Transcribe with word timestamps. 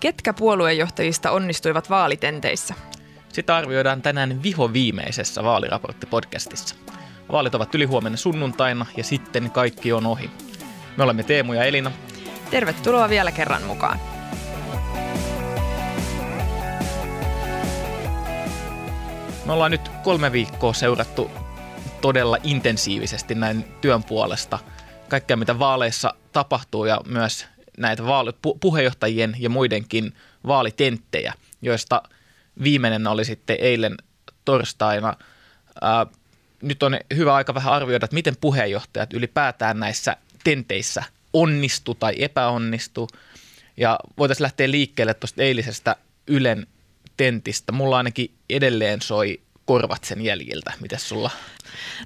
Ketkä 0.00 0.32
puoluejohtajista 0.32 1.30
onnistuivat 1.30 1.90
vaalitenteissä? 1.90 2.74
Sitä 3.32 3.56
arvioidaan 3.56 4.02
tänään 4.02 4.42
viho 4.42 4.72
viimeisessä 4.72 5.44
vaaliraporttipodcastissa. 5.44 6.74
Vaalit 7.32 7.54
ovat 7.54 7.74
ylihuomenna 7.74 8.18
sunnuntaina 8.18 8.86
ja 8.96 9.04
sitten 9.04 9.50
kaikki 9.50 9.92
on 9.92 10.06
ohi. 10.06 10.30
Me 10.96 11.04
olemme 11.04 11.22
Teemu 11.22 11.52
ja 11.52 11.64
Elina. 11.64 11.92
Tervetuloa 12.50 13.08
vielä 13.08 13.32
kerran 13.32 13.62
mukaan. 13.62 13.98
Me 19.46 19.52
ollaan 19.52 19.70
nyt 19.70 19.88
kolme 20.02 20.32
viikkoa 20.32 20.72
seurattu 20.72 21.30
todella 22.00 22.36
intensiivisesti 22.42 23.34
näin 23.34 23.64
työn 23.80 24.04
puolesta 24.04 24.58
kaikkea, 25.08 25.36
mitä 25.36 25.58
vaaleissa 25.58 26.14
tapahtuu 26.32 26.84
ja 26.84 27.00
myös 27.06 27.46
näitä 27.80 28.02
vaali- 28.02 28.30
pu- 28.30 28.58
puheenjohtajien 28.60 29.36
ja 29.38 29.50
muidenkin 29.50 30.14
vaalitenttejä, 30.46 31.32
joista 31.62 32.02
viimeinen 32.62 33.06
oli 33.06 33.24
sitten 33.24 33.56
eilen 33.60 33.96
torstaina. 34.44 35.16
Ää, 35.82 36.06
nyt 36.62 36.82
on 36.82 36.98
hyvä 37.16 37.34
aika 37.34 37.54
vähän 37.54 37.72
arvioida, 37.72 38.04
että 38.04 38.14
miten 38.14 38.36
puheenjohtajat 38.40 39.12
ylipäätään 39.12 39.80
näissä 39.80 40.16
tenteissä 40.44 41.02
onnistu 41.32 41.94
tai 41.94 42.14
epäonnistu. 42.18 43.08
Ja 43.76 43.98
voitaisiin 44.18 44.42
lähteä 44.42 44.70
liikkeelle 44.70 45.14
tuosta 45.14 45.42
eilisestä 45.42 45.96
Ylen 46.26 46.66
tentistä. 47.16 47.72
Mulla 47.72 47.96
ainakin 47.96 48.34
edelleen 48.50 49.02
soi 49.02 49.40
korvat 49.70 50.04
sen 50.04 50.20
jäljiltä. 50.20 50.72
Mites 50.80 51.08
sulla? 51.08 51.30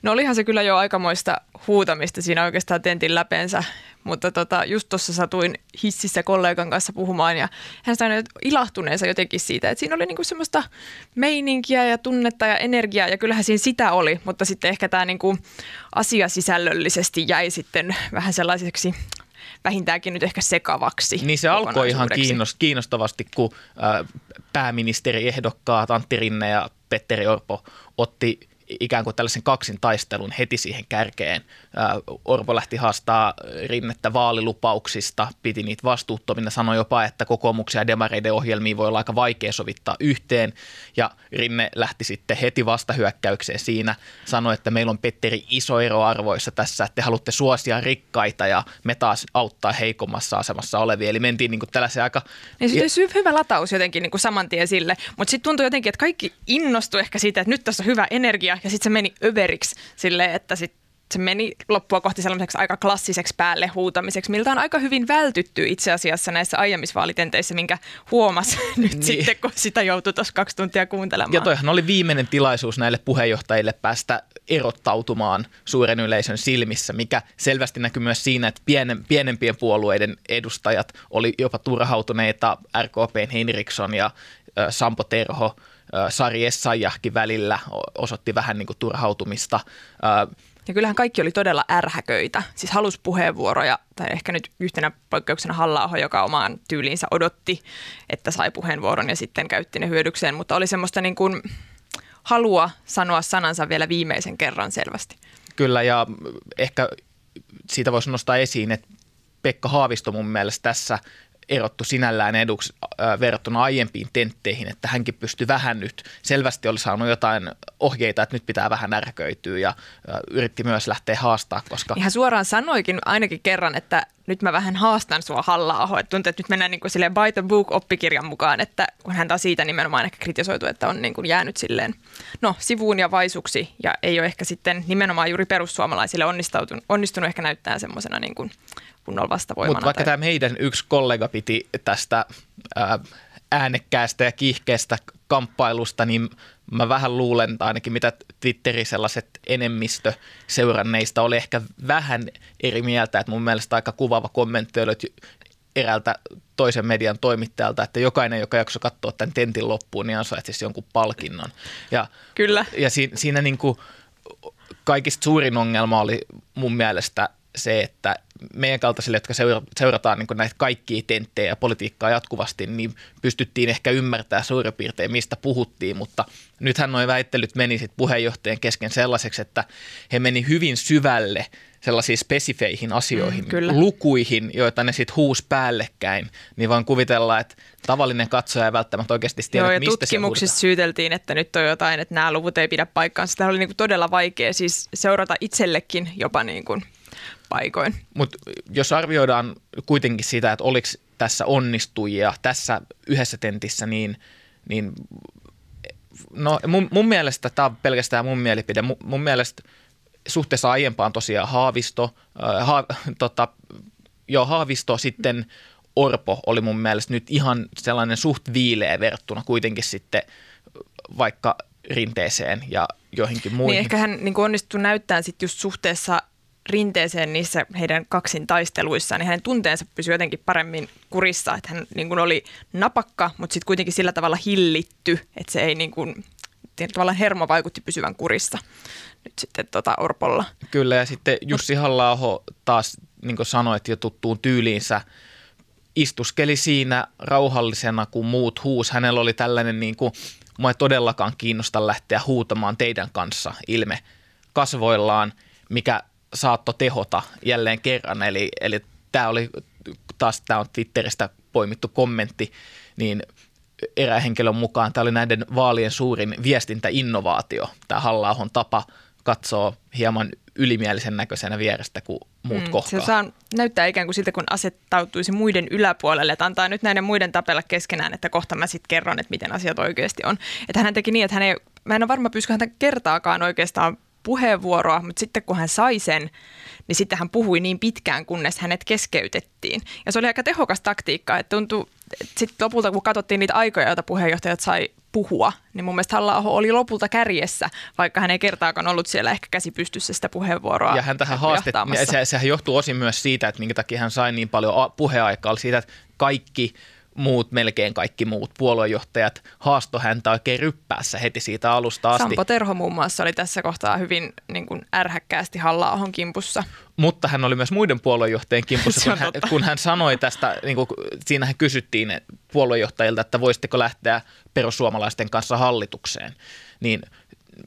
No 0.02 0.12
olihan 0.12 0.34
se 0.34 0.44
kyllä 0.44 0.62
jo 0.62 0.76
aikamoista 0.76 1.36
huutamista 1.66 2.22
siinä 2.22 2.44
oikeastaan 2.44 2.82
tentin 2.82 3.14
läpensä, 3.14 3.64
mutta 4.04 4.32
tota, 4.32 4.64
just 4.64 4.88
tuossa 4.88 5.12
satuin 5.12 5.54
hississä 5.82 6.22
kollegan 6.22 6.70
kanssa 6.70 6.92
puhumaan 6.92 7.36
ja 7.36 7.48
hän 7.82 7.96
sanoi 7.96 8.22
ilahtuneensa 8.44 9.06
jotenkin 9.06 9.40
siitä, 9.40 9.70
että 9.70 9.80
siinä 9.80 9.94
oli 9.94 10.06
niinku 10.06 10.24
semmoista 10.24 10.62
meininkiä 11.14 11.84
ja 11.84 11.98
tunnetta 11.98 12.46
ja 12.46 12.56
energiaa 12.56 13.08
ja 13.08 13.18
kyllähän 13.18 13.44
siinä 13.44 13.58
sitä 13.58 13.92
oli, 13.92 14.20
mutta 14.24 14.44
sitten 14.44 14.68
ehkä 14.68 14.88
tämä 14.88 15.04
niinku 15.04 15.38
asiasisällöllisesti 15.94 17.24
jäi 17.28 17.50
sitten 17.50 17.96
vähän 18.12 18.32
sellaiseksi 18.32 18.94
vähintäänkin 19.64 20.14
nyt 20.14 20.22
ehkä 20.22 20.40
sekavaksi. 20.40 21.20
Niin 21.24 21.38
se 21.38 21.48
alkoi 21.48 21.88
ihan 21.88 22.08
kiinnostavasti, 22.58 23.26
kun 23.34 23.50
pääministeriehdokkaat 24.52 25.90
Antti 25.90 26.16
Rinne 26.16 26.48
ja 26.48 26.70
Petteri 26.94 27.26
Orpo 27.26 27.62
otti 27.96 28.38
ikään 28.80 29.04
kuin 29.04 29.16
tällaisen 29.16 29.42
kaksin 29.42 29.78
taistelun 29.80 30.32
heti 30.38 30.56
siihen 30.56 30.84
kärkeen. 30.88 31.42
Orpo 32.24 32.54
lähti 32.54 32.76
haastaa 32.76 33.34
Rinnettä 33.66 34.12
vaalilupauksista, 34.12 35.28
piti 35.42 35.62
niitä 35.62 35.82
vastuuttomina, 35.84 36.50
sanoi 36.50 36.76
jopa, 36.76 37.04
että 37.04 37.24
kokoomuksia 37.24 37.80
ja 37.80 37.86
demareiden 37.86 38.32
ohjelmiin 38.32 38.76
voi 38.76 38.88
olla 38.88 38.98
aika 38.98 39.14
vaikea 39.14 39.52
sovittaa 39.52 39.96
yhteen. 40.00 40.52
Ja 40.96 41.10
Rinne 41.32 41.70
lähti 41.74 42.04
sitten 42.04 42.36
heti 42.36 42.66
vastahyökkäykseen 42.66 43.58
siinä, 43.58 43.94
sanoi, 44.24 44.54
että 44.54 44.70
meillä 44.70 44.90
on 44.90 44.98
Petteri 44.98 45.44
iso 45.50 45.80
ero 45.80 46.02
arvoissa 46.02 46.50
tässä, 46.50 46.84
että 46.84 46.94
te 46.94 47.02
haluatte 47.02 47.32
suosia 47.32 47.80
rikkaita 47.80 48.46
ja 48.46 48.64
me 48.84 48.94
taas 48.94 49.26
auttaa 49.34 49.72
heikommassa 49.72 50.36
asemassa 50.36 50.78
olevia. 50.78 51.08
Eli 51.10 51.20
mentiin 51.20 51.50
niin 51.50 51.58
kuin 51.58 51.70
tällaisen 51.70 52.02
aika... 52.02 52.22
Niin 52.60 52.90
se 52.90 53.02
oli 53.02 53.14
hyvä 53.14 53.34
lataus 53.34 53.72
jotenkin 53.72 54.02
niin 54.02 54.10
kuin 54.10 54.20
saman 54.20 54.48
tien 54.48 54.68
sille, 54.68 54.96
mutta 55.16 55.30
sitten 55.30 55.50
tuntui 55.50 55.66
jotenkin, 55.66 55.90
että 55.90 55.98
kaikki 55.98 56.32
innostui 56.46 57.00
ehkä 57.00 57.18
siitä, 57.18 57.40
että 57.40 57.50
nyt 57.50 57.64
tässä 57.64 57.82
on 57.82 57.86
hyvä 57.86 58.06
energia 58.10 58.53
ja 58.64 58.70
sitten 58.70 58.84
se 58.84 58.90
meni 58.90 59.14
överiksi 59.24 59.74
silleen, 59.96 60.30
että 60.30 60.56
sitten 60.56 60.84
se 61.12 61.18
meni 61.18 61.52
loppua 61.68 62.00
kohti 62.00 62.22
sellaiseksi 62.22 62.58
aika 62.58 62.76
klassiseksi 62.76 63.34
päälle 63.36 63.66
huutamiseksi, 63.66 64.30
miltä 64.30 64.50
on 64.50 64.58
aika 64.58 64.78
hyvin 64.78 65.08
vältytty 65.08 65.66
itse 65.66 65.92
asiassa 65.92 66.32
näissä 66.32 66.58
aiemmissa 66.58 66.94
vaalitenteissä, 66.94 67.54
minkä 67.54 67.78
huomasi 68.10 68.58
nyt 68.76 68.92
niin. 68.92 69.02
sitten, 69.02 69.36
kun 69.40 69.50
sitä 69.54 69.82
joutui 69.82 70.12
tuossa 70.12 70.32
kaksi 70.34 70.56
tuntia 70.56 70.86
kuuntelemaan. 70.86 71.32
Ja 71.32 71.40
toihan 71.40 71.68
oli 71.68 71.86
viimeinen 71.86 72.26
tilaisuus 72.26 72.78
näille 72.78 72.98
puheenjohtajille 72.98 73.72
päästä 73.72 74.22
erottautumaan 74.48 75.46
suuren 75.64 76.00
yleisön 76.00 76.38
silmissä, 76.38 76.92
mikä 76.92 77.22
selvästi 77.36 77.80
näkyy 77.80 78.02
myös 78.02 78.24
siinä, 78.24 78.48
että 78.48 78.62
pienen, 78.64 79.04
pienempien 79.04 79.56
puolueiden 79.56 80.16
edustajat 80.28 80.92
oli 81.10 81.34
jopa 81.38 81.58
turhautuneita 81.58 82.58
RKPn 82.82 83.30
Henriksson 83.32 83.94
ja 83.94 84.10
Sampo 84.70 85.04
Terho– 85.04 85.56
Sari 86.08 86.46
Essayahkin 86.46 87.14
välillä 87.14 87.58
osoitti 87.98 88.34
vähän 88.34 88.58
niin 88.58 88.66
kuin 88.66 88.76
turhautumista. 88.78 89.60
Ja 90.68 90.74
kyllähän 90.74 90.96
kaikki 90.96 91.22
oli 91.22 91.30
todella 91.30 91.64
ärhäköitä, 91.70 92.42
siis 92.54 92.72
halusi 92.72 93.00
puheenvuoroja, 93.02 93.78
tai 93.96 94.06
ehkä 94.10 94.32
nyt 94.32 94.50
yhtenä 94.60 94.90
poikkeuksena 95.10 95.54
halla 95.54 95.90
joka 96.00 96.24
omaan 96.24 96.60
tyyliinsä 96.68 97.06
odotti, 97.10 97.62
että 98.10 98.30
sai 98.30 98.50
puheenvuoron 98.50 99.08
ja 99.08 99.16
sitten 99.16 99.48
käytti 99.48 99.78
ne 99.78 99.88
hyödykseen, 99.88 100.34
mutta 100.34 100.56
oli 100.56 100.66
semmoista 100.66 101.00
niin 101.00 101.14
kuin 101.14 101.42
halua 102.22 102.70
sanoa 102.84 103.22
sanansa 103.22 103.68
vielä 103.68 103.88
viimeisen 103.88 104.38
kerran 104.38 104.72
selvästi. 104.72 105.16
Kyllä, 105.56 105.82
ja 105.82 106.06
ehkä 106.58 106.88
siitä 107.70 107.92
voisi 107.92 108.10
nostaa 108.10 108.36
esiin, 108.36 108.72
että 108.72 108.88
Pekka 109.42 109.68
Haavisto 109.68 110.12
mun 110.12 110.26
mielestä 110.26 110.62
tässä– 110.62 110.98
erottu 111.48 111.84
sinällään 111.84 112.34
eduksi 112.34 112.72
verrattuna 113.20 113.62
aiempiin 113.62 114.08
tentteihin, 114.12 114.68
että 114.68 114.88
hänkin 114.88 115.14
pystyi 115.14 115.48
vähän 115.48 115.80
nyt, 115.80 116.02
selvästi 116.22 116.68
oli 116.68 116.78
saanut 116.78 117.08
jotain 117.08 117.50
ohjeita, 117.80 118.22
että 118.22 118.36
nyt 118.36 118.46
pitää 118.46 118.70
vähän 118.70 118.90
närköityä 118.90 119.58
ja 119.58 119.74
yritti 120.30 120.64
myös 120.64 120.88
lähteä 120.88 121.16
haastaa, 121.20 121.62
koska... 121.68 121.94
Ihan 121.98 122.10
suoraan 122.10 122.44
sanoikin 122.44 122.98
ainakin 123.04 123.40
kerran, 123.42 123.74
että 123.74 124.06
nyt 124.26 124.42
mä 124.42 124.52
vähän 124.52 124.76
haastan 124.76 125.22
sua 125.22 125.42
halla 125.46 125.98
että 126.00 126.10
tuntuu, 126.10 126.30
että 126.30 126.42
nyt 126.42 126.48
mennään 126.48 126.70
niin 126.70 126.80
kuin 126.80 126.90
silleen 126.90 127.14
by 127.14 127.32
the 127.32 127.42
book 127.42 127.72
oppikirjan 127.72 128.26
mukaan, 128.26 128.60
että 128.60 128.86
kun 129.02 129.14
hän 129.14 129.28
taas 129.28 129.42
siitä 129.42 129.64
nimenomaan 129.64 130.04
ehkä 130.04 130.16
kritisoitu, 130.20 130.66
että 130.66 130.88
on 130.88 131.02
niin 131.02 131.14
kuin 131.14 131.26
jäänyt 131.26 131.56
silleen, 131.56 131.94
no 132.40 132.56
sivuun 132.58 132.98
ja 132.98 133.10
vaisuksi 133.10 133.74
ja 133.82 133.94
ei 134.02 134.18
ole 134.18 134.26
ehkä 134.26 134.44
sitten 134.44 134.84
nimenomaan 134.86 135.30
juuri 135.30 135.46
perussuomalaisille 135.46 136.24
onnistunut, 136.24 136.70
onnistunut 136.88 137.28
ehkä 137.28 137.42
näyttää 137.42 137.78
semmoisena 137.78 138.20
niin 138.20 138.34
kuin 138.34 138.50
kunnolla 139.04 139.28
vastavoimana. 139.28 139.74
Mutta 139.74 139.84
vaikka 139.84 140.04
tai... 140.04 140.04
tämä 140.04 140.16
meidän 140.16 140.56
yksi 140.58 140.84
kollega 140.88 141.28
piti 141.28 141.68
tästä 141.84 142.26
ää, 142.76 142.98
äänekkäästä 143.52 144.24
ja 144.24 144.32
kiihkeästä 144.32 144.98
kamppailusta, 145.26 146.04
niin 146.04 146.30
mä 146.72 146.88
vähän 146.88 147.16
luulen, 147.16 147.52
että 147.52 147.64
ainakin 147.64 147.92
mitä 147.92 148.12
Twitteri 148.40 148.84
sellaiset 148.84 149.26
enemmistö 149.46 150.12
seuranneista 150.46 151.22
oli 151.22 151.36
ehkä 151.36 151.60
vähän 151.86 152.22
eri 152.62 152.82
mieltä, 152.82 153.20
että 153.20 153.32
mun 153.32 153.42
mielestä 153.42 153.76
aika 153.76 153.92
kuvaava 153.92 154.28
kommentti 154.28 154.80
oli 154.80 154.92
eräältä 155.76 156.14
toisen 156.56 156.86
median 156.86 157.18
toimittajalta, 157.18 157.82
että 157.82 158.00
jokainen, 158.00 158.40
joka 158.40 158.56
jakso 158.56 158.78
katsoa 158.78 159.12
tämän 159.12 159.32
tentin 159.32 159.68
loppuun, 159.68 160.06
niin 160.06 160.18
ansaitsisi 160.18 160.64
jonkun 160.64 160.84
palkinnon. 160.92 161.50
Ja, 161.90 162.06
Kyllä. 162.34 162.64
Ja 162.78 162.90
siinä, 162.90 163.16
siinä 163.16 163.42
niin 163.42 163.58
kuin 163.58 163.78
kaikista 164.84 165.24
suurin 165.24 165.56
ongelma 165.56 166.00
oli 166.00 166.20
mun 166.54 166.76
mielestä 166.76 167.28
se, 167.56 167.80
että 167.80 168.16
meidän 168.54 168.80
kaltaisille, 168.80 169.16
jotka 169.16 169.34
seura- 169.34 169.62
seurataan 169.76 170.18
niin 170.18 170.26
näitä 170.34 170.54
kaikkia 170.58 171.02
tenttejä 171.06 171.48
ja 171.48 171.56
politiikkaa 171.56 172.10
jatkuvasti, 172.10 172.66
niin 172.66 172.94
pystyttiin 173.22 173.68
ehkä 173.68 173.90
ymmärtämään 173.90 174.44
suurin 174.44 174.72
piirtein, 174.72 175.12
mistä 175.12 175.36
puhuttiin, 175.36 175.96
mutta 175.96 176.24
nythän 176.60 176.92
nuo 176.92 177.06
väittelyt 177.06 177.54
meni 177.54 177.78
sitten 177.78 177.96
puheenjohtajan 177.96 178.60
kesken 178.60 178.90
sellaiseksi, 178.90 179.42
että 179.42 179.64
he 180.12 180.18
meni 180.18 180.44
hyvin 180.48 180.76
syvälle 180.76 181.46
sellaisiin 181.80 182.18
spesifeihin 182.18 182.92
asioihin, 182.92 183.44
mm, 183.44 183.78
lukuihin, 183.80 184.50
joita 184.54 184.84
ne 184.84 184.92
sitten 184.92 185.16
huus 185.16 185.42
päällekkäin, 185.42 186.30
niin 186.56 186.68
vaan 186.68 186.84
kuvitellaan, 186.84 187.40
että 187.40 187.54
tavallinen 187.86 188.28
katsoja 188.28 188.64
ei 188.64 188.72
välttämättä 188.72 189.14
oikeasti 189.14 189.42
tiedä, 189.50 189.66
Joo, 189.66 189.72
ja 189.72 189.80
mistä 189.80 189.96
tutkimuksissa 190.00 190.60
syyteltiin, 190.60 191.12
että 191.12 191.34
nyt 191.34 191.56
on 191.56 191.64
jotain, 191.64 192.00
että 192.00 192.14
nämä 192.14 192.32
luvut 192.32 192.58
ei 192.58 192.68
pidä 192.68 192.86
paikkaansa. 192.86 193.32
Sitä 193.32 193.46
oli 193.46 193.58
niinku 193.58 193.74
todella 193.76 194.10
vaikea 194.10 194.52
siis 194.52 194.88
seurata 194.94 195.34
itsellekin 195.40 196.10
jopa 196.16 196.44
niin 196.44 196.64
kuin 196.64 196.82
paikoin. 197.48 197.94
Mutta 198.14 198.38
jos 198.70 198.92
arvioidaan 198.92 199.56
kuitenkin 199.86 200.24
sitä, 200.24 200.52
että 200.52 200.64
oliko 200.64 200.88
tässä 201.18 201.46
onnistujia 201.46 202.34
tässä 202.42 202.80
yhdessä 203.06 203.36
tentissä, 203.36 203.86
niin, 203.86 204.16
niin 204.68 204.92
no 206.32 206.60
mun, 206.66 206.88
mun 206.90 207.08
mielestä, 207.08 207.50
tämä 207.50 207.66
on 207.66 207.76
pelkästään 207.76 208.24
mun 208.24 208.38
mielipide, 208.38 208.82
mun, 208.82 208.96
mun 209.04 209.20
mielestä 209.20 209.62
suhteessa 210.28 210.70
aiempaan 210.70 211.12
tosiaan 211.12 211.48
Haavisto, 211.48 212.14
äh, 212.44 212.66
ha, 212.66 212.84
tota, 213.18 213.48
joo, 214.28 214.44
Haavisto 214.44 214.98
sitten 214.98 215.46
Orpo 215.96 216.40
oli 216.46 216.60
mun 216.60 216.78
mielestä 216.78 217.14
nyt 217.14 217.24
ihan 217.30 217.66
sellainen 217.78 218.16
suht 218.16 218.42
viileä 218.52 219.00
verrattuna 219.00 219.42
kuitenkin 219.46 219.84
sitten 219.84 220.22
vaikka 221.18 221.56
rinteeseen 221.90 222.64
ja 222.68 222.88
joihinkin 223.16 223.54
muihin. 223.54 223.70
Niin 223.70 223.80
ehkä 223.80 223.96
hän 223.96 224.18
niin 224.20 224.34
onnistui 224.36 224.80
näyttämään 224.80 225.24
sitten 225.24 225.46
just 225.46 225.58
suhteessa 225.58 226.22
rinteeseen 226.70 227.32
niissä 227.32 227.66
heidän 227.78 228.06
kaksin 228.08 228.46
taisteluissaan, 228.46 229.18
niin 229.18 229.26
hänen 229.26 229.42
tunteensa 229.42 229.86
pysyi 229.94 230.14
jotenkin 230.14 230.42
paremmin 230.46 230.88
kurissa, 231.10 231.54
että 231.54 231.74
hän 231.74 231.86
niin 231.94 232.08
kuin 232.08 232.18
oli 232.18 232.44
napakka, 232.72 233.30
mutta 233.38 233.54
sitten 233.54 233.66
kuitenkin 233.66 233.92
sillä 233.92 234.12
tavalla 234.12 234.38
hillitty, 234.46 235.18
että 235.36 235.52
se 235.52 235.60
ei 235.60 235.74
niin 235.74 235.90
kuin, 235.90 236.24
tavallaan 236.92 237.16
hermo 237.16 237.48
vaikutti 237.48 237.80
pysyvän 237.80 238.14
kurissa 238.14 238.58
nyt 239.24 239.32
sitten 239.38 239.66
tota 239.70 239.94
Orpolla. 239.98 240.44
Kyllä 240.70 240.94
ja 240.94 241.06
sitten 241.06 241.38
Jussi 241.40 241.74
halla 241.74 242.42
taas 242.64 242.96
niin 243.22 243.36
kuin 243.36 243.46
sanoit 243.46 243.88
jo 243.88 243.96
tuttuun 243.96 244.38
tyyliinsä 244.38 245.00
istuskeli 245.96 246.56
siinä 246.56 247.06
rauhallisena, 247.18 248.06
kun 248.06 248.26
muut 248.26 248.64
huus. 248.64 248.90
Hänellä 248.90 249.20
oli 249.20 249.32
tällainen 249.32 249.80
niin 249.80 249.96
kuin, 249.96 250.12
mua 250.58 250.70
ei 250.70 250.74
todellakaan 250.74 251.32
kiinnosta 251.38 251.86
lähteä 251.86 252.20
huutamaan 252.26 252.76
teidän 252.76 253.08
kanssa 253.12 253.54
ilme 253.68 253.98
kasvoillaan, 254.52 255.32
mikä 255.70 256.02
saatto 256.34 256.72
tehota 256.72 257.22
jälleen 257.44 257.80
kerran. 257.80 258.22
Eli, 258.22 258.48
eli 258.60 258.80
tämä 259.12 259.28
oli 259.28 259.50
taas, 260.18 260.40
tämä 260.40 260.60
on 260.60 260.66
Twitteristä 260.72 261.28
poimittu 261.52 261.88
kommentti, 261.88 262.52
niin 262.96 263.22
erään 263.96 264.22
henkilön 264.22 264.56
mukaan 264.56 264.92
tämä 264.92 265.02
oli 265.02 265.12
näiden 265.12 265.46
vaalien 265.54 265.90
suurin 265.90 266.34
viestintäinnovaatio, 266.42 267.70
tämä 267.88 268.00
halla 268.00 268.48
tapa 268.52 268.82
katsoo 269.22 269.74
hieman 269.98 270.28
ylimielisen 270.56 271.16
näköisenä 271.16 271.58
vierestä, 271.58 272.00
kuin 272.00 272.20
muut 272.42 272.64
mm, 272.64 272.70
kohtaa. 272.70 273.00
Se 273.00 273.06
saa 273.06 273.24
näyttää 273.56 273.86
ikään 273.86 274.06
kuin 274.06 274.14
siltä, 274.14 274.32
kun 274.32 274.44
asettautuisi 274.50 275.32
muiden 275.32 275.68
yläpuolelle, 275.70 276.32
että 276.32 276.44
antaa 276.44 276.68
nyt 276.68 276.82
näiden 276.82 277.04
muiden 277.04 277.32
tapella 277.32 277.62
keskenään, 277.62 278.14
että 278.14 278.28
kohta 278.28 278.54
mä 278.54 278.66
sitten 278.66 278.88
kerron, 278.88 279.18
että 279.18 279.30
miten 279.30 279.52
asiat 279.52 279.78
oikeasti 279.78 280.22
on. 280.26 280.38
Että 280.68 280.82
hän 280.82 280.94
teki 280.94 281.10
niin, 281.10 281.24
että 281.24 281.34
hän 281.34 281.42
ei, 281.42 281.56
mä 281.84 281.96
en 281.96 282.02
ole 282.02 282.08
varma, 282.08 282.30
pyysikö 282.30 282.52
häntä 282.52 282.66
kertaakaan 282.66 283.42
oikeastaan 283.42 283.98
puheenvuoroa, 284.24 285.02
mutta 285.02 285.20
sitten 285.20 285.42
kun 285.42 285.56
hän 285.56 285.68
sai 285.68 285.98
sen, 285.98 286.30
niin 286.88 286.96
sitten 286.96 287.18
hän 287.18 287.30
puhui 287.30 287.60
niin 287.60 287.78
pitkään, 287.78 288.26
kunnes 288.26 288.58
hänet 288.58 288.84
keskeytettiin. 288.84 289.82
Ja 290.06 290.12
se 290.12 290.18
oli 290.18 290.26
aika 290.26 290.42
tehokas 290.42 290.80
taktiikka, 290.80 291.38
että 291.38 291.56
tuntui, 291.56 291.86
sitten 292.38 292.64
lopulta 292.64 292.90
kun 292.90 293.02
katsottiin 293.02 293.38
niitä 293.38 293.54
aikoja, 293.54 293.86
joita 293.86 294.02
puheenjohtajat 294.02 294.60
sai 294.60 294.88
puhua, 295.12 295.52
niin 295.74 295.84
mun 295.84 295.94
mielestä 295.94 296.16
halla 296.16 296.36
oli 296.36 296.72
lopulta 296.72 297.08
kärjessä, 297.08 297.68
vaikka 297.98 298.20
hän 298.20 298.30
ei 298.30 298.38
kertaakaan 298.38 298.88
ollut 298.88 299.06
siellä 299.06 299.30
ehkä 299.30 299.46
käsi 299.50 299.70
pystyssä 299.70 300.12
sitä 300.12 300.28
puheenvuoroa 300.28 300.96
Ja 300.96 301.02
hän 301.02 301.18
tähän 301.18 301.38
haastettiin, 301.38 302.06
se, 302.06 302.24
sehän 302.24 302.46
johtuu 302.46 302.76
osin 302.76 302.96
myös 302.96 303.22
siitä, 303.22 303.48
että 303.48 303.58
minkä 303.58 303.74
takia 303.74 304.00
hän 304.00 304.10
sai 304.10 304.32
niin 304.32 304.48
paljon 304.48 304.74
puheaikaa, 304.96 305.56
siitä, 305.56 305.78
että 305.78 305.92
kaikki 306.16 306.74
muut, 307.14 307.52
melkein 307.52 307.94
kaikki 307.94 308.24
muut 308.24 308.50
puoluejohtajat 308.58 309.44
haasto 309.58 309.98
häntä 309.98 310.30
oikein 310.30 310.60
ryppäässä 310.60 311.18
heti 311.18 311.40
siitä 311.40 311.72
alusta 311.72 312.10
asti. 312.10 312.22
Sampo 312.22 312.44
Terho 312.44 312.74
muun 312.74 312.94
muassa 312.94 313.22
oli 313.22 313.32
tässä 313.32 313.62
kohtaa 313.62 313.96
hyvin 313.96 314.32
niin 314.52 314.66
kuin 314.66 314.82
ärhäkkäästi 314.94 315.58
halla 315.58 315.98
kimpussa. 316.12 316.64
Mutta 316.96 317.28
hän 317.28 317.44
oli 317.44 317.54
myös 317.54 317.72
muiden 317.72 318.00
puoluejohtajien 318.00 318.66
kimpussa, 318.66 319.10
kun 319.10 319.18
hän, 319.18 319.32
kun 319.48 319.62
hän 319.62 319.78
sanoi 319.78 320.16
tästä, 320.16 320.56
niin 320.62 320.76
kuin, 320.76 320.86
siinähän 321.26 321.54
kysyttiin 321.54 322.20
puoluejohtajilta, 322.52 323.20
että 323.20 323.40
voisitteko 323.40 323.78
lähteä 323.78 324.20
perussuomalaisten 324.54 325.30
kanssa 325.30 325.56
hallitukseen. 325.56 326.34
Niin 326.80 327.02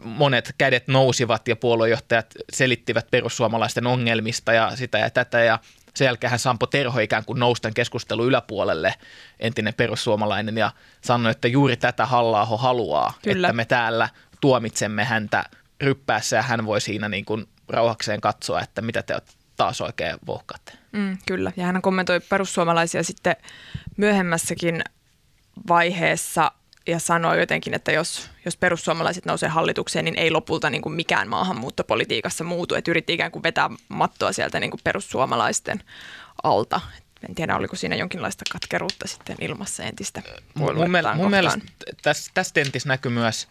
monet 0.03 0.53
kädet 0.57 0.87
nousivat 0.87 1.47
ja 1.47 1.55
puoluejohtajat 1.55 2.33
selittivät 2.53 3.07
perussuomalaisten 3.11 3.87
ongelmista 3.87 4.53
ja 4.53 4.75
sitä 4.75 4.97
ja 4.97 5.09
tätä 5.09 5.43
ja 5.43 5.59
sen 5.97 6.05
jälkeen 6.05 6.39
Sampo 6.39 6.67
Terho 6.67 6.99
ikään 6.99 7.25
kuin 7.25 7.39
nousi 7.39 7.61
tämän 7.61 7.73
keskustelun 7.73 8.27
yläpuolelle, 8.27 8.93
entinen 9.39 9.73
perussuomalainen, 9.73 10.57
ja 10.57 10.71
sanoi, 11.01 11.31
että 11.31 11.47
juuri 11.47 11.77
tätä 11.77 12.05
halla 12.05 12.45
haluaa, 12.45 13.13
Kyllä. 13.23 13.47
että 13.47 13.55
me 13.55 13.65
täällä 13.65 14.09
tuomitsemme 14.41 15.03
häntä 15.03 15.43
ryppäässä 15.81 16.35
ja 16.35 16.41
hän 16.41 16.65
voi 16.65 16.81
siinä 16.81 17.09
niin 17.09 17.25
kuin 17.25 17.45
rauhakseen 17.67 18.21
katsoa, 18.21 18.61
että 18.61 18.81
mitä 18.81 19.03
te 19.03 19.17
taas 19.55 19.81
oikein 19.81 20.17
vohkaatte. 20.27 20.71
Mm, 20.91 21.17
kyllä, 21.25 21.51
ja 21.57 21.65
hän 21.65 21.81
kommentoi 21.81 22.19
perussuomalaisia 22.19 23.03
sitten 23.03 23.35
myöhemmässäkin 23.97 24.81
vaiheessa 25.67 26.51
ja 26.87 26.99
sanoi 26.99 27.39
jotenkin, 27.39 27.73
että 27.73 27.91
jos, 27.91 28.29
jos 28.45 28.57
perussuomalaiset 28.57 29.25
nousee 29.25 29.49
hallitukseen, 29.49 30.05
niin 30.05 30.17
ei 30.17 30.31
lopulta 30.31 30.69
niin 30.69 30.81
kuin 30.81 30.95
mikään 30.95 31.27
maahanmuuttopolitiikassa 31.27 32.43
muutu. 32.43 32.75
Että 32.75 32.91
yritti 32.91 33.13
ikään 33.13 33.31
kuin 33.31 33.43
vetää 33.43 33.69
mattoa 33.89 34.31
sieltä 34.31 34.59
niin 34.59 34.71
kuin 34.71 34.81
perussuomalaisten 34.83 35.83
alta. 36.43 36.81
En 37.29 37.35
tiedä, 37.35 37.55
oliko 37.55 37.75
siinä 37.75 37.95
jonkinlaista 37.95 38.45
katkeruutta 38.51 39.07
sitten 39.07 39.37
ilmassa 39.41 39.83
entistä 39.83 40.21
Mun, 40.53 40.75
mun 41.15 41.29
mielestä 41.29 41.59
tässä, 42.01 42.31
tässä 42.33 42.53
tentissä 42.53 42.89
näkyy 42.89 43.11
myös 43.11 43.47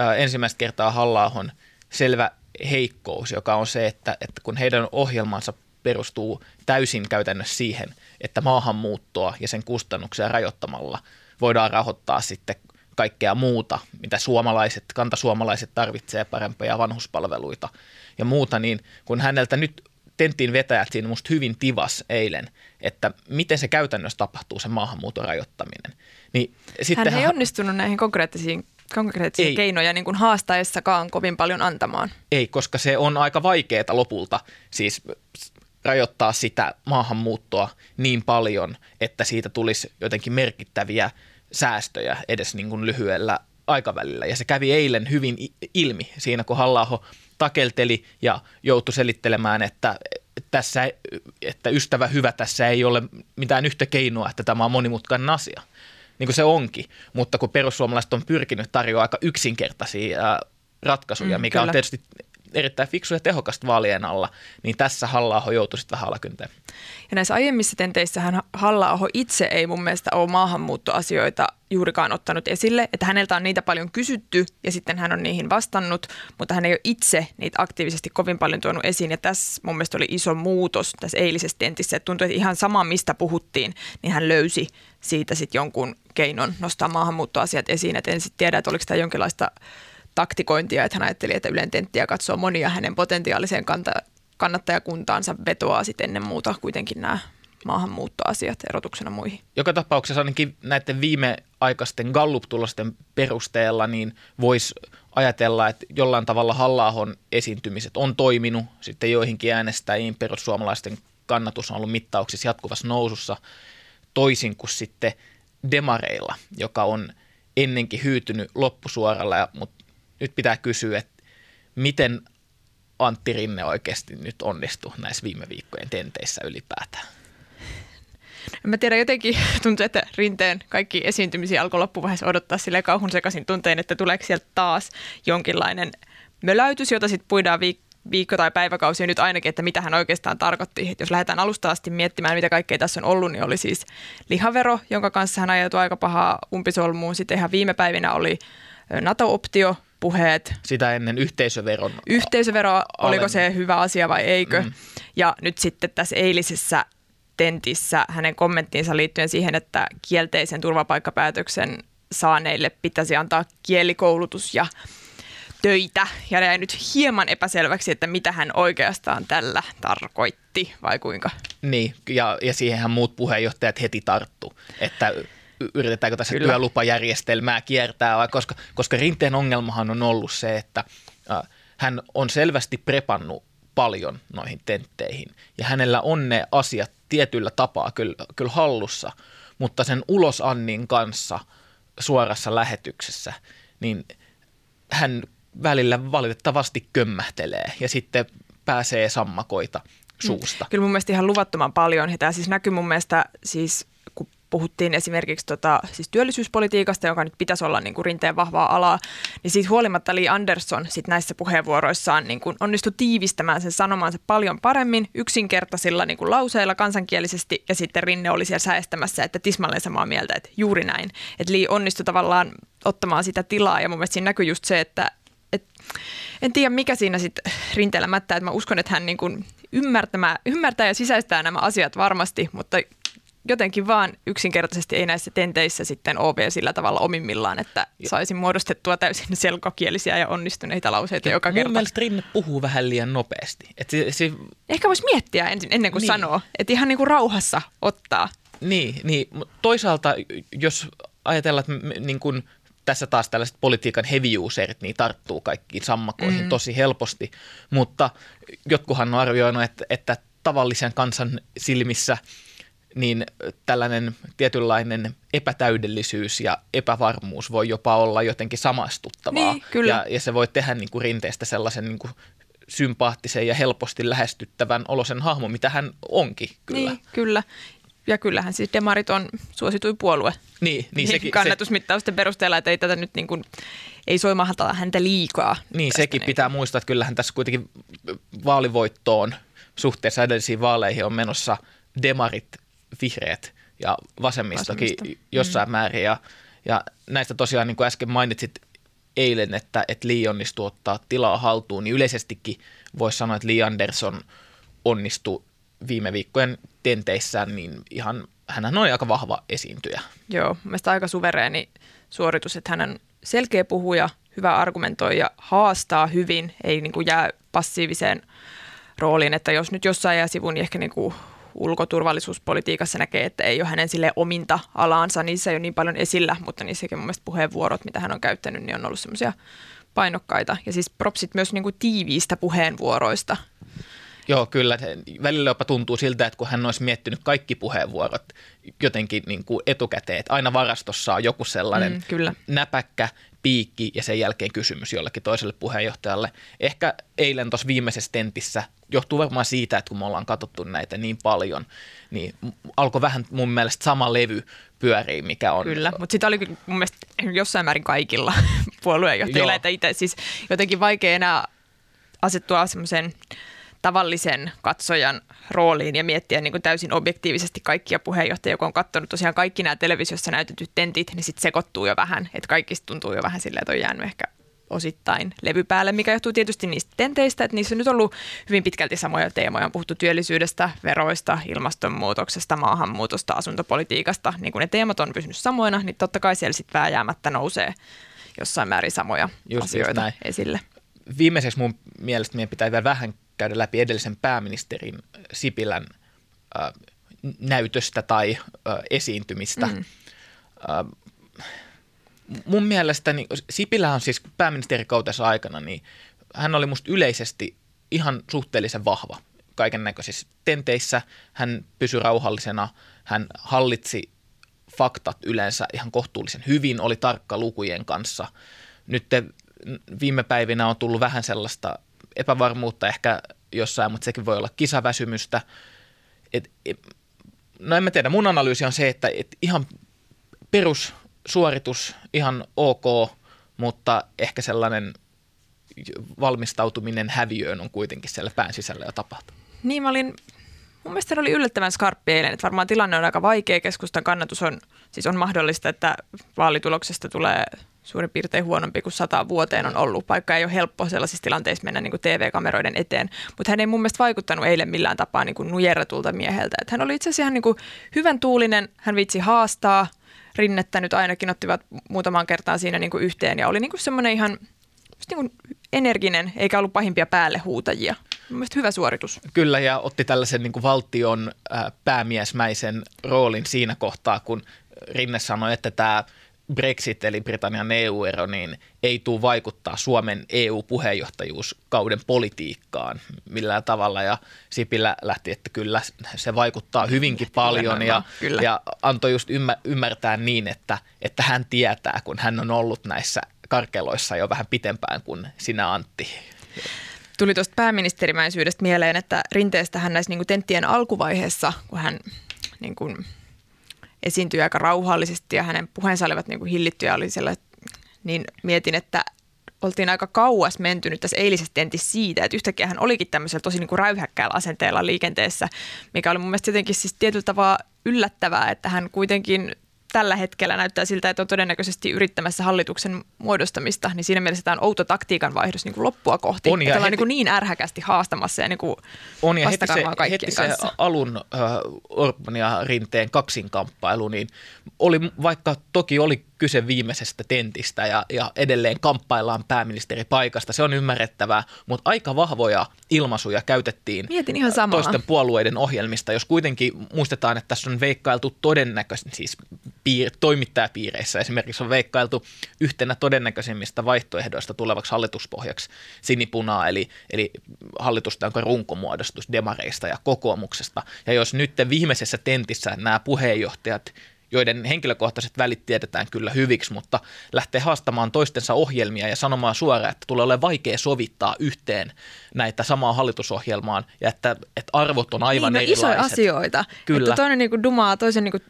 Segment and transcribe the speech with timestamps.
[0.00, 1.44] äh, ensimmäistä kertaa halla
[1.90, 2.30] selvä
[2.70, 5.52] heikkous, joka on se, että, että kun heidän ohjelmansa
[5.82, 10.98] perustuu täysin käytännössä siihen, että maahanmuuttoa ja sen kustannuksia rajoittamalla
[11.40, 12.56] voidaan rahoittaa sitten
[12.98, 17.68] kaikkea muuta, mitä suomalaiset, kantasuomalaiset tarvitsee, parempia vanhuspalveluita
[18.18, 19.84] ja muuta, niin kun häneltä nyt
[20.16, 22.50] tentin vetäjät siinä musta hyvin tivas eilen,
[22.80, 25.98] että miten se käytännössä tapahtuu, se maahanmuuton rajoittaminen.
[26.32, 26.54] Niin
[26.96, 27.30] hän ei hän...
[27.30, 29.56] onnistunut näihin konkreettisiin konkreettisia ei.
[29.56, 32.10] keinoja niin kuin haastaessakaan kovin paljon antamaan.
[32.32, 34.40] Ei, koska se on aika vaikeaa lopulta
[34.70, 35.02] siis
[35.84, 41.10] rajoittaa sitä maahanmuuttoa niin paljon, että siitä tulisi jotenkin merkittäviä
[41.52, 44.26] säästöjä edes niin kuin lyhyellä aikavälillä.
[44.26, 45.36] Ja se kävi eilen hyvin
[45.74, 47.04] ilmi siinä, kun halla
[47.38, 49.98] takelteli ja joutui selittelemään, että,
[50.50, 50.90] tässä,
[51.42, 53.02] että ystävä hyvä, tässä ei ole
[53.36, 55.62] mitään yhtä keinoa, että tämä on monimutkainen asia.
[56.18, 60.40] Niin kuin se onkin, mutta kun perussuomalaiset on pyrkinyt tarjoamaan aika yksinkertaisia
[60.82, 61.68] ratkaisuja, mm, mikä kyllä.
[61.68, 62.00] on tietysti
[62.54, 64.28] erittäin fiksu ja tehokasta vaalien alla,
[64.62, 66.50] niin tässä halla joutui sitten vähän alakynteen.
[67.10, 73.06] Ja näissä aiemmissa tenteissähän halla itse ei mun mielestä ole maahanmuuttoasioita juurikaan ottanut esille, että
[73.06, 76.06] häneltä on niitä paljon kysytty ja sitten hän on niihin vastannut,
[76.38, 79.96] mutta hän ei ole itse niitä aktiivisesti kovin paljon tuonut esiin ja tässä mun mielestä
[79.96, 84.28] oli iso muutos tässä eilisessä tentissä, että tuntui, että ihan sama mistä puhuttiin, niin hän
[84.28, 84.66] löysi
[85.00, 89.50] siitä sitten jonkun keinon nostaa maahanmuuttoasiat esiin, että en sitten tiedä, että oliko tämä jonkinlaista
[90.14, 93.90] taktikointia, että hän ajatteli, että Ylen tenttiä katsoo monia hänen potentiaaliseen kanta,
[94.36, 97.18] kannattajakuntaansa vetoaa sitten ennen muuta kuitenkin nämä
[97.64, 99.40] maahanmuuttoasiat erotuksena muihin.
[99.56, 104.74] Joka tapauksessa ainakin näiden viimeaikaisten Gallup-tulosten perusteella niin voisi
[105.16, 106.94] ajatella, että jollain tavalla halla
[107.32, 110.14] esiintymiset on toiminut sitten joihinkin äänestäjiin.
[110.14, 113.36] Perussuomalaisten kannatus on ollut mittauksissa jatkuvassa nousussa
[114.14, 115.12] toisin kuin sitten
[115.70, 117.12] demareilla, joka on
[117.56, 119.77] ennenkin hyytynyt loppusuoralla, mutta
[120.20, 121.22] nyt pitää kysyä, että
[121.74, 122.20] miten
[122.98, 127.06] Antti Rinne oikeasti nyt onnistui näissä viime viikkojen tenteissä ylipäätään?
[128.64, 133.46] No mä tiedän jotenkin, tuntuu, että Rinteen kaikki esiintymisiä alkoi loppuvaiheessa odottaa sille kauhun sekaisin
[133.46, 134.90] tunteen, että tuleeko sieltä taas
[135.26, 135.90] jonkinlainen
[136.42, 140.88] möläytys, jota sitten puidaan viik- viikko- tai päiväkausia nyt ainakin, että mitä hän oikeastaan tarkoitti.
[140.88, 143.86] Et jos lähdetään alusta asti miettimään, mitä kaikkea tässä on ollut, niin oli siis
[144.28, 147.14] lihavero, jonka kanssa hän ajautui aika pahaa umpisolmuun.
[147.14, 148.38] Sitten ihan viime päivinä oli
[149.00, 150.54] NATO-optio, puheet.
[150.66, 151.92] Sitä ennen yhteisöveron.
[152.06, 154.62] Yhteisövero, oliko se hyvä asia vai eikö?
[154.62, 154.72] Mm.
[155.16, 156.84] Ja nyt sitten tässä eilisessä
[157.36, 161.78] tentissä hänen kommenttiinsa liittyen siihen, että kielteisen turvapaikkapäätöksen
[162.12, 164.66] saaneille pitäisi antaa kielikoulutus ja
[165.62, 166.06] töitä.
[166.30, 170.74] Ja jäi nyt hieman epäselväksi, että mitä hän oikeastaan tällä tarkoitti.
[170.82, 171.30] vai kuinka?
[171.62, 175.14] Niin, ja, ja siihenhän muut puheenjohtajat heti tarttu, että
[175.74, 176.46] yritetäänkö tässä Kyllä.
[176.46, 180.84] työlupajärjestelmää kiertää, vai koska, koska Rinteen ongelmahan on ollut se, että
[181.30, 181.42] äh,
[181.76, 188.14] hän on selvästi prepannut paljon noihin tentteihin, ja hänellä on ne asiat tietyllä tapaa kyllä,
[188.36, 189.12] kyllä hallussa,
[189.58, 191.38] mutta sen ulosannin kanssa
[192.00, 193.32] suorassa lähetyksessä,
[193.80, 194.04] niin
[194.92, 195.22] hän
[195.62, 198.26] välillä valitettavasti kömmähtelee ja sitten
[198.64, 199.80] pääsee sammakoita
[200.22, 200.66] suusta.
[200.70, 202.18] Kyllä mun mielestä ihan luvattoman paljon.
[202.18, 203.86] Tämä siis näkyy mun mielestä siis
[204.50, 208.98] puhuttiin esimerkiksi tota, siis työllisyyspolitiikasta, joka nyt pitäisi olla niin kuin rinteen vahvaa alaa,
[209.42, 214.60] niin siitä huolimatta Li Andersson sit näissä puheenvuoroissaan niin kuin onnistui tiivistämään sen sanomansa paljon
[214.60, 220.06] paremmin yksinkertaisilla niin kuin lauseilla kansankielisesti ja sitten Rinne oli siellä säestämässä, että tismalleen samaa
[220.06, 221.10] mieltä, että juuri näin.
[221.38, 222.52] Että Li onnistui tavallaan
[222.84, 225.10] ottamaan sitä tilaa ja mun mielestä siinä näkyy just se, että
[225.52, 225.64] et,
[226.42, 229.44] en tiedä mikä siinä sitten rinteellä mättää, että mä uskon, että hän niin kuin
[230.44, 232.76] ymmärtää ja sisäistää nämä asiat varmasti, mutta
[233.48, 239.36] jotenkin vaan yksinkertaisesti ei näissä tenteissä sitten ole sillä tavalla omimmillaan, että saisin muodostettua täysin
[239.46, 241.68] selkokielisiä ja onnistuneita lauseita ja joka kerta.
[241.68, 243.68] Mun mielestä Rinne puhuu vähän liian nopeasti.
[243.78, 244.32] Et se, se...
[244.68, 246.06] Ehkä voisi miettiä ensin, ennen kuin niin.
[246.06, 248.28] sanoo, että ihan niin kuin rauhassa ottaa.
[248.60, 249.28] Niin, niin,
[249.62, 250.14] toisaalta
[250.52, 250.88] jos
[251.24, 252.44] ajatellaan, että niin kuin
[252.84, 256.48] tässä taas tällaiset politiikan heavy userit, niin tarttuu kaikkiin sammakoihin mm.
[256.48, 257.30] tosi helposti,
[257.70, 258.10] mutta
[258.70, 262.18] jotkuhan on arvioinut, että, että tavallisen kansan silmissä–
[262.98, 263.26] niin
[263.66, 269.52] tällainen tietynlainen epätäydellisyys ja epävarmuus voi jopa olla jotenkin samastuttavaa.
[269.52, 269.92] Niin, kyllä.
[269.92, 272.10] Ja, ja se voi tehdä niin kuin rinteestä sellaisen niin kuin
[272.68, 276.90] sympaattisen ja helposti lähestyttävän olosen hahmo, mitä hän onkin kyllä.
[276.90, 277.42] Niin, kyllä.
[278.06, 280.32] Ja kyllähän siis demarit on suosituin puolue.
[280.60, 282.16] Niin, niin sekin, kannatusmittausten se...
[282.16, 283.44] perusteella, että ei tätä nyt niin kuin,
[284.06, 285.56] ei soimahtaa häntä liikaa.
[285.74, 286.26] Niin, sekin niin.
[286.26, 287.70] pitää muistaa, että kyllähän tässä kuitenkin
[288.44, 289.34] vaalivoittoon
[289.76, 291.56] suhteessa edellisiin vaaleihin on menossa
[292.02, 292.48] demarit
[293.02, 295.24] vihreät ja vasemmistokin Vasemmisto.
[295.32, 295.72] jossain mm.
[295.72, 296.02] määrin.
[296.02, 296.16] Ja,
[296.64, 298.60] ja näistä tosiaan, niin kuin äsken mainitsit
[299.16, 302.58] eilen, että, että Lee onnistui ottaa tilaa haltuun, niin yleisestikin
[302.98, 304.20] voisi sanoa, että Lee Anderson
[304.84, 305.42] onnistui
[305.88, 310.00] viime viikkojen tenteissään, niin ihan hän on aika vahva esiintyjä.
[310.28, 311.68] Joo, mielestäni aika suvereeni
[312.10, 318.22] suoritus, että hän on selkeä puhuja, hyvä argumentoija, haastaa hyvin, ei niin kuin jää passiiviseen
[318.98, 321.14] rooliin, että jos nyt jossain jää sivuun, niin ehkä niin kuin
[321.54, 326.36] ulkoturvallisuuspolitiikassa näkee, että ei ole hänen sille ominta alaansa, niissä ei ole niin paljon esillä,
[326.44, 329.32] mutta niissäkin mun mielestä puheenvuorot, mitä hän on käyttänyt, niin on ollut semmoisia
[329.94, 330.56] painokkaita.
[330.66, 333.36] Ja siis propsit myös niin kuin tiiviistä puheenvuoroista.
[334.28, 334.78] Joo, kyllä.
[335.22, 338.22] Välillä jopa tuntuu siltä, että kun hän olisi miettinyt kaikki puheenvuorot
[338.82, 342.32] jotenkin niin kuin etukäteen, että aina varastossa on joku sellainen mm, kyllä.
[342.46, 343.08] näpäkkä,
[343.42, 346.32] piikki ja sen jälkeen kysymys jollekin toiselle puheenjohtajalle.
[346.60, 351.18] Ehkä eilen tuossa viimeisessä tentissä, johtuu varmaan siitä, että kun me ollaan katsottu näitä niin
[351.22, 351.66] paljon,
[352.10, 352.34] niin
[352.76, 354.46] alkoi vähän mun mielestä sama levy
[354.78, 355.64] pyörii, mikä on.
[355.64, 356.98] Kyllä, mutta sitä oli mun mielestä
[357.32, 358.34] jossain määrin kaikilla
[358.82, 360.16] puolueenjohtajilla, että itse siis
[360.50, 361.44] jotenkin vaikea enää
[362.22, 363.12] asettua semmoisen
[363.82, 365.20] tavallisen katsojan
[365.50, 369.76] rooliin ja miettiä niin kuin täysin objektiivisesti kaikkia puheenjohtajia, kun on katsonut tosiaan kaikki nämä
[369.76, 373.72] televisiossa näytetyt tentit, niin sitten sekoittuu jo vähän, että kaikista tuntuu jo vähän silleen, että
[373.72, 374.24] on jäänyt ehkä
[374.70, 378.14] osittain levy päälle, mikä johtuu tietysti niistä tenteistä, että niissä on nyt ollut
[378.48, 379.64] hyvin pitkälti samoja teemoja.
[379.64, 384.34] On puhuttu työllisyydestä, veroista, ilmastonmuutoksesta, maahanmuutosta, asuntopolitiikasta.
[384.38, 387.74] Niin kun ne teemat on pysynyt samoina, niin totta kai siellä sitten vääjäämättä nousee
[388.40, 390.60] jossain määrin samoja just, asioita just esille.
[391.18, 394.98] Viimeiseksi mun mielestä meidän pitää vielä vähän käydä läpi edellisen pääministerin
[395.32, 395.86] Sipilän
[396.60, 396.72] äh,
[397.38, 399.66] näytöstä tai äh, esiintymistä.
[399.66, 399.84] Mm.
[400.70, 400.86] Äh,
[402.44, 405.82] mun mielestä niin, Sipilä on siis pääministerikautensa aikana, niin
[406.34, 407.56] hän oli musta yleisesti
[407.90, 409.18] ihan suhteellisen vahva
[409.54, 411.02] kaiken näköisissä tenteissä.
[411.32, 412.68] Hän pysyi rauhallisena,
[413.04, 414.10] hän hallitsi
[414.76, 418.28] faktat yleensä ihan kohtuullisen hyvin, oli tarkka lukujen kanssa.
[418.86, 419.06] Nyt
[420.00, 421.78] viime päivinä on tullut vähän sellaista
[422.16, 423.22] epävarmuutta ehkä
[423.52, 425.40] jossain, mutta sekin voi olla kisaväsymystä.
[426.32, 426.96] Et, et,
[427.58, 429.66] no en mä tiedä, mun analyysi on se, että et ihan
[430.50, 433.12] perussuoritus ihan ok,
[433.56, 434.94] mutta ehkä sellainen
[436.20, 439.42] valmistautuminen häviöön on kuitenkin siellä pään sisällä jo tapahtunut.
[439.62, 440.14] Niin mä olin,
[440.88, 444.58] mun mielestä oli yllättävän skarppi eilen, että varmaan tilanne on aika vaikea, keskustan kannatus on,
[444.90, 445.94] siis on mahdollista, että
[446.36, 447.44] vaalituloksesta tulee
[447.82, 451.80] suurin piirtein huonompi kuin sata vuoteen on ollut, vaikka ei ole helppo sellaisissa tilanteissa mennä
[451.80, 453.10] niin kuin TV-kameroiden eteen.
[453.38, 456.56] Mutta hän ei mun mielestä vaikuttanut eilen millään tapaa niin kuin nujerratulta mieheltä.
[456.60, 457.56] Että hän oli itse asiassa ihan niin kuin
[457.94, 459.86] hyvän tuulinen, hän vitsi haastaa,
[460.36, 464.12] rinnettä nyt ainakin ottivat muutamaan kertaan siinä niin kuin yhteen ja oli niin kuin semmoinen
[464.12, 464.38] ihan
[465.10, 465.32] niin kuin
[465.72, 467.94] energinen, eikä ollut pahimpia päälle huutajia.
[468.30, 469.20] Mielestäni hyvä suoritus.
[469.34, 474.42] Kyllä, ja otti tällaisen niin kuin valtion äh, päämiesmäisen roolin siinä kohtaa, kun
[474.88, 476.04] Rinne sanoi, että tämä
[476.54, 484.02] Brexit eli Britannian EU-ero, niin ei tule vaikuttaa Suomen EU-puheenjohtajuuskauden politiikkaan millään tavalla.
[484.02, 484.18] Ja
[484.50, 485.82] Sipilä lähti, että kyllä
[486.16, 488.42] se vaikuttaa hyvinkin paljon ja, kyllä.
[488.42, 489.28] ja antoi just
[489.64, 495.02] ymmärtää niin, että, että hän tietää, kun hän on ollut näissä karkeloissa jo vähän pitempään
[495.02, 496.08] kuin sinä Antti.
[497.18, 501.98] Tuli tuosta pääministerimäisyydestä mieleen, että Rinteestä hän näissä niin tenttien alkuvaiheessa, kun hän
[502.60, 503.04] niin kuin
[504.02, 507.34] esiintyi aika rauhallisesti ja hänen puheensa olivat niin kuin hillittyjä, oli siellä,
[508.04, 509.04] niin mietin, että
[509.62, 513.68] oltiin aika kauas mentynyt tässä eilisessä tentissä siitä, että yhtäkkiä hän olikin tämmöisellä tosi niin
[513.68, 515.48] kuin räyhäkkäällä asenteella liikenteessä,
[515.94, 519.56] mikä oli mun mielestä jotenkin siis tietyllä tavalla yllättävää, että hän kuitenkin
[519.92, 524.64] tällä hetkellä näyttää siltä, että on todennäköisesti yrittämässä hallituksen muodostamista, niin siinä mielessä tämä on
[524.64, 526.50] outo taktiikan vaihdos niin kuin loppua kohti.
[526.50, 528.76] On ja heti, niin, kuin niin ärhäkästi haastamassa ja niin kuin
[529.22, 531.40] on ja heti se, heti se alun äh,
[531.88, 534.28] Orban ja Rinteen kaksinkamppailu, niin
[534.78, 540.52] oli, vaikka toki oli kyse viimeisestä tentistä ja, ja edelleen kamppaillaan pääministeripaikasta.
[540.52, 544.82] Se on ymmärrettävää, mutta aika vahvoja ilmaisuja käytettiin Mietin ihan samaa.
[544.82, 546.12] toisten puolueiden ohjelmista.
[546.12, 549.36] Jos kuitenkin muistetaan, että tässä on veikkailtu todennäköisesti, siis
[549.84, 552.24] piir, toimittajapiireissä esimerkiksi on veikkailtu
[552.60, 555.68] yhtenä todennäköisimmistä vaihtoehdoista tulevaksi hallituspohjaksi
[556.02, 557.30] sinipunaa, eli, eli
[557.78, 560.82] hallitusta, jonka runkomuodostus demareista ja kokoomuksesta.
[561.06, 563.94] Ja jos nyt viimeisessä tentissä nämä puheenjohtajat
[564.30, 567.00] joiden henkilökohtaiset välit tiedetään kyllä hyviksi, mutta
[567.32, 571.92] lähtee haastamaan toistensa ohjelmia ja sanomaan suoraan, että tulee olemaan vaikea sovittaa yhteen
[572.34, 575.78] näitä samaa hallitusohjelmaan ja että, että arvot on aivan niin, no, erilaiset.
[575.78, 576.64] isoja asioita.
[576.84, 577.04] Kyllä.
[577.04, 578.42] Että toinen niin kuin dumaa, toisen niin kuin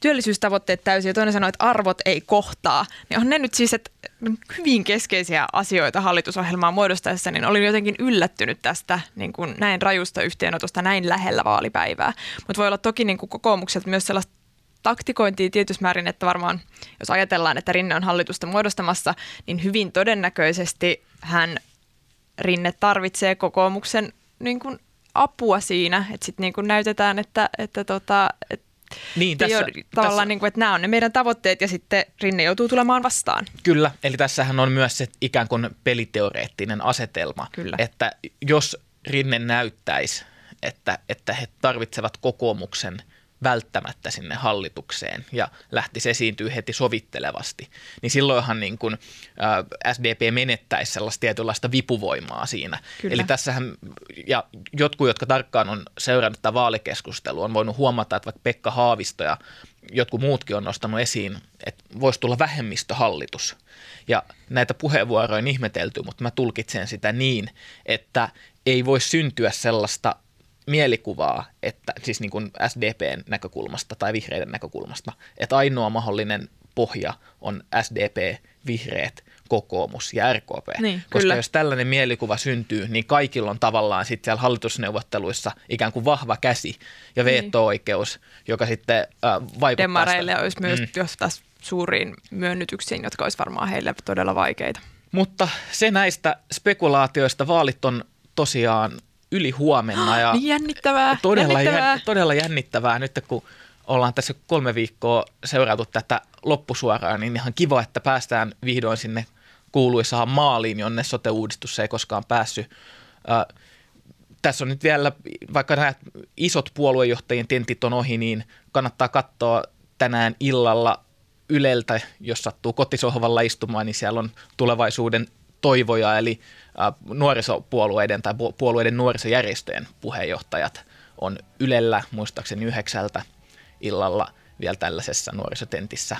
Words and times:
työllisyystavoitteet 0.00 0.84
täysin 0.84 1.08
ja 1.08 1.14
toinen 1.14 1.32
sanoo, 1.32 1.48
että 1.48 1.64
arvot 1.64 1.98
ei 2.04 2.20
kohtaa. 2.20 2.86
Niin 3.08 3.20
on 3.20 3.28
ne 3.28 3.38
nyt 3.38 3.54
siis, 3.54 3.74
että 3.74 3.90
hyvin 4.58 4.84
keskeisiä 4.84 5.46
asioita 5.52 6.00
hallitusohjelmaa 6.00 6.70
muodostaessa, 6.70 7.30
niin 7.30 7.44
olin 7.44 7.64
jotenkin 7.64 7.94
yllättynyt 7.98 8.58
tästä 8.62 9.00
niin 9.16 9.32
kuin 9.32 9.54
näin 9.58 9.82
rajusta 9.82 10.22
yhteenotosta 10.22 10.82
näin 10.82 11.08
lähellä 11.08 11.44
vaalipäivää. 11.44 12.12
Mutta 12.46 12.60
voi 12.60 12.66
olla 12.66 12.78
toki 12.78 13.04
niin 13.04 13.18
kuin 13.18 13.30
kokoomukselta 13.30 13.88
myös 13.90 14.06
sellaista 14.06 14.39
taktikointia 14.82 15.50
tietyssä 15.50 15.82
määrin, 15.82 16.06
että 16.06 16.26
varmaan 16.26 16.60
jos 17.00 17.10
ajatellaan, 17.10 17.58
että 17.58 17.72
Rinne 17.72 17.94
on 17.94 18.04
hallitusta 18.04 18.46
muodostamassa, 18.46 19.14
niin 19.46 19.64
hyvin 19.64 19.92
todennäköisesti 19.92 21.04
hän 21.20 21.58
Rinne 22.38 22.72
tarvitsee 22.80 23.34
kokoomuksen 23.34 24.12
niin 24.38 24.58
kuin 24.58 24.78
apua 25.14 25.60
siinä, 25.60 26.04
että 26.12 26.26
sitten 26.26 26.42
niin 26.42 26.68
näytetään, 26.68 27.18
että, 27.18 27.50
että, 27.58 27.84
tota, 27.84 28.28
että 28.50 28.66
niin, 29.16 29.38
tässä, 29.38 29.56
jo, 29.56 29.64
tavallaan 29.94 30.16
tässä, 30.16 30.24
niin 30.24 30.38
kuin, 30.38 30.48
että 30.48 30.60
nämä 30.60 30.74
on 30.74 30.82
ne 30.82 30.88
meidän 30.88 31.12
tavoitteet 31.12 31.60
ja 31.60 31.68
sitten 31.68 32.04
Rinne 32.22 32.42
joutuu 32.42 32.68
tulemaan 32.68 33.02
vastaan. 33.02 33.46
Kyllä, 33.62 33.90
eli 34.04 34.16
tässähän 34.16 34.60
on 34.60 34.72
myös 34.72 34.98
se 34.98 35.08
ikään 35.20 35.48
kuin 35.48 35.70
peliteoreettinen 35.84 36.84
asetelma, 36.84 37.46
Kyllä. 37.52 37.76
että 37.78 38.12
jos 38.42 38.76
Rinne 39.06 39.38
näyttäisi, 39.38 40.24
että, 40.62 40.98
että 41.08 41.32
he 41.32 41.48
tarvitsevat 41.60 42.16
kokoomuksen– 42.16 43.02
välttämättä 43.42 44.10
sinne 44.10 44.34
hallitukseen 44.34 45.26
ja 45.32 45.48
lähtisi 45.72 46.10
esiintyä 46.10 46.50
heti 46.50 46.72
sovittelevasti, 46.72 47.70
niin 48.02 48.10
silloinhan 48.10 48.60
niin 48.60 48.78
kuin, 48.78 48.94
äh, 49.42 49.94
SDP 49.94 50.34
menettäisi 50.34 50.92
sellaista 50.92 51.20
tietynlaista 51.20 51.70
vipuvoimaa 51.70 52.46
siinä. 52.46 52.78
Kyllä. 53.00 53.14
Eli 53.14 53.24
tässähän, 53.24 53.74
ja 54.26 54.44
jotkut, 54.72 55.08
jotka 55.08 55.26
tarkkaan 55.26 55.68
on 55.68 55.82
seurannut 55.98 56.42
tätä 56.42 56.54
vaalikeskustelua, 56.54 57.44
on 57.44 57.54
voinut 57.54 57.76
huomata, 57.76 58.16
että 58.16 58.26
vaikka 58.26 58.40
Pekka 58.42 58.70
Haavisto 58.70 59.24
ja 59.24 59.36
jotkut 59.92 60.20
muutkin 60.20 60.56
on 60.56 60.64
nostanut 60.64 61.00
esiin, 61.00 61.38
että 61.66 61.84
voisi 62.00 62.20
tulla 62.20 62.38
vähemmistöhallitus. 62.38 63.56
Ja 64.08 64.22
näitä 64.50 64.74
puheenvuoroja 64.74 65.38
on 65.38 65.48
ihmetelty, 65.48 66.02
mutta 66.02 66.22
mä 66.22 66.30
tulkitsen 66.30 66.86
sitä 66.86 67.12
niin, 67.12 67.50
että 67.86 68.28
ei 68.66 68.84
voi 68.84 69.00
syntyä 69.00 69.50
sellaista 69.50 70.16
mielikuvaa, 70.70 71.44
että 71.62 71.92
siis 72.02 72.20
niin 72.20 72.30
kuin 72.30 72.50
SDPn 72.68 73.22
näkökulmasta 73.26 73.94
tai 73.94 74.12
vihreiden 74.12 74.50
näkökulmasta, 74.50 75.12
että 75.38 75.56
ainoa 75.56 75.90
mahdollinen 75.90 76.48
pohja 76.74 77.14
on 77.40 77.62
SDP, 77.82 78.44
vihreät, 78.66 79.24
kokoomus 79.48 80.14
ja 80.14 80.32
RKP. 80.32 80.68
Niin, 80.78 81.00
Koska 81.00 81.18
kyllä. 81.18 81.36
jos 81.36 81.50
tällainen 81.50 81.86
mielikuva 81.86 82.36
syntyy, 82.36 82.88
niin 82.88 83.04
kaikilla 83.04 83.50
on 83.50 83.58
tavallaan 83.58 84.04
sitten 84.04 84.24
siellä 84.24 84.40
hallitusneuvotteluissa 84.40 85.52
ikään 85.68 85.92
kuin 85.92 86.04
vahva 86.04 86.36
käsi 86.36 86.78
ja 87.16 87.24
niin. 87.24 87.44
veto-oikeus, 87.44 88.16
niin. 88.16 88.44
joka 88.48 88.66
sitten 88.66 88.98
äh, 88.98 89.32
vaikuttaa. 89.60 89.84
Demareille 89.84 90.32
sitä. 90.32 90.42
olisi 90.42 90.60
myös 90.60 90.80
mm. 90.80 90.86
johtaisi 90.96 91.42
suuriin 91.62 92.14
myönnytyksiin, 92.30 93.02
jotka 93.02 93.24
olisi 93.24 93.38
varmaan 93.38 93.68
heille 93.68 93.94
todella 94.04 94.34
vaikeita. 94.34 94.80
Mutta 95.12 95.48
se 95.72 95.90
näistä 95.90 96.36
spekulaatioista 96.52 97.46
vaalit 97.46 97.84
on 97.84 98.04
tosiaan 98.34 98.92
yli 99.32 99.50
huomenna. 99.50 100.18
Ja 100.18 100.32
niin 100.34 100.46
jännittävää. 100.46 101.18
Todella, 101.22 101.62
jännittävää. 101.62 101.90
Jän, 101.90 102.00
todella 102.04 102.34
jännittävää 102.34 102.98
nyt, 102.98 103.18
kun 103.28 103.42
ollaan 103.86 104.14
tässä 104.14 104.34
kolme 104.46 104.74
viikkoa 104.74 105.24
seuraatu 105.44 105.86
tätä 105.86 106.20
loppusuoraan, 106.42 107.20
niin 107.20 107.36
ihan 107.36 107.54
kiva, 107.54 107.82
että 107.82 108.00
päästään 108.00 108.52
vihdoin 108.64 108.96
sinne 108.96 109.26
kuuluisaan 109.72 110.28
maaliin, 110.28 110.78
jonne 110.78 111.04
sote-uudistus 111.04 111.78
ei 111.78 111.88
koskaan 111.88 112.24
päässyt. 112.28 112.70
Äh, 113.30 113.56
tässä 114.42 114.64
on 114.64 114.68
nyt 114.68 114.82
vielä, 114.82 115.12
vaikka 115.54 115.76
nämä 115.76 115.94
isot 116.36 116.70
puoluejohtajien 116.74 117.48
tentit 117.48 117.84
on 117.84 117.92
ohi, 117.92 118.18
niin 118.18 118.44
kannattaa 118.72 119.08
katsoa 119.08 119.62
tänään 119.98 120.36
illalla 120.40 121.04
Yleltä, 121.50 122.00
jos 122.20 122.42
sattuu 122.42 122.72
kotisohvalla 122.72 123.40
istumaan, 123.40 123.86
niin 123.86 123.94
siellä 123.94 124.20
on 124.20 124.30
tulevaisuuden 124.56 125.28
toivoja, 125.60 126.18
eli 126.18 126.40
nuorisopuolueiden 127.04 128.22
tai 128.22 128.34
puolueiden 128.58 128.96
nuorisojärjestöjen 128.96 129.88
puheenjohtajat 130.00 130.84
on 131.20 131.38
Ylellä 131.60 132.02
muistaakseni 132.10 132.64
yhdeksältä 132.64 133.22
illalla 133.80 134.32
vielä 134.60 134.76
tällaisessa 134.76 135.32
nuorisotentissä. 135.34 136.16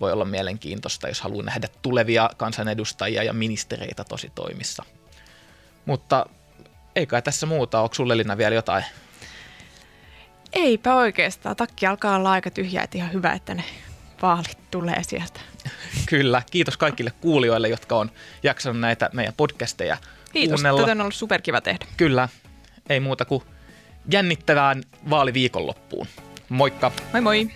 Voi 0.00 0.12
olla 0.12 0.24
mielenkiintoista, 0.24 1.08
jos 1.08 1.20
haluaa 1.20 1.44
nähdä 1.44 1.68
tulevia 1.82 2.30
kansanedustajia 2.36 3.22
ja 3.22 3.32
ministereitä 3.32 4.04
tosi 4.04 4.32
toimissa. 4.34 4.84
Mutta 5.86 6.26
ei 6.96 7.06
kai 7.06 7.22
tässä 7.22 7.46
muuta. 7.46 7.80
Onko 7.80 7.94
sulle 7.94 8.16
Lina 8.16 8.36
vielä 8.36 8.54
jotain? 8.54 8.84
Eipä 10.52 10.94
oikeastaan. 10.94 11.56
Takki 11.56 11.86
alkaa 11.86 12.16
olla 12.16 12.30
aika 12.30 12.50
tyhjä, 12.50 12.82
että 12.82 12.98
ihan 12.98 13.12
hyvä, 13.12 13.32
että 13.32 13.54
ne 13.54 13.64
vaalit 14.22 14.58
tulee 14.70 15.02
sieltä. 15.02 15.40
Kyllä. 16.08 16.42
Kiitos 16.50 16.76
kaikille 16.76 17.12
kuulijoille, 17.20 17.68
jotka 17.68 17.96
on 17.96 18.10
jaksanut 18.42 18.80
näitä 18.80 19.10
meidän 19.12 19.34
podcasteja 19.36 19.96
Kiitos. 20.32 20.54
kuunnella. 20.54 20.80
Tätä 20.80 20.92
on 20.92 21.00
ollut 21.00 21.14
superkiva 21.14 21.60
tehdä. 21.60 21.86
Kyllä. 21.96 22.28
Ei 22.88 23.00
muuta 23.00 23.24
kuin 23.24 23.42
jännittävään 24.10 24.82
vaaliviikonloppuun. 25.10 26.06
Moikka. 26.48 26.92
Moi 27.12 27.20
moi. 27.20 27.50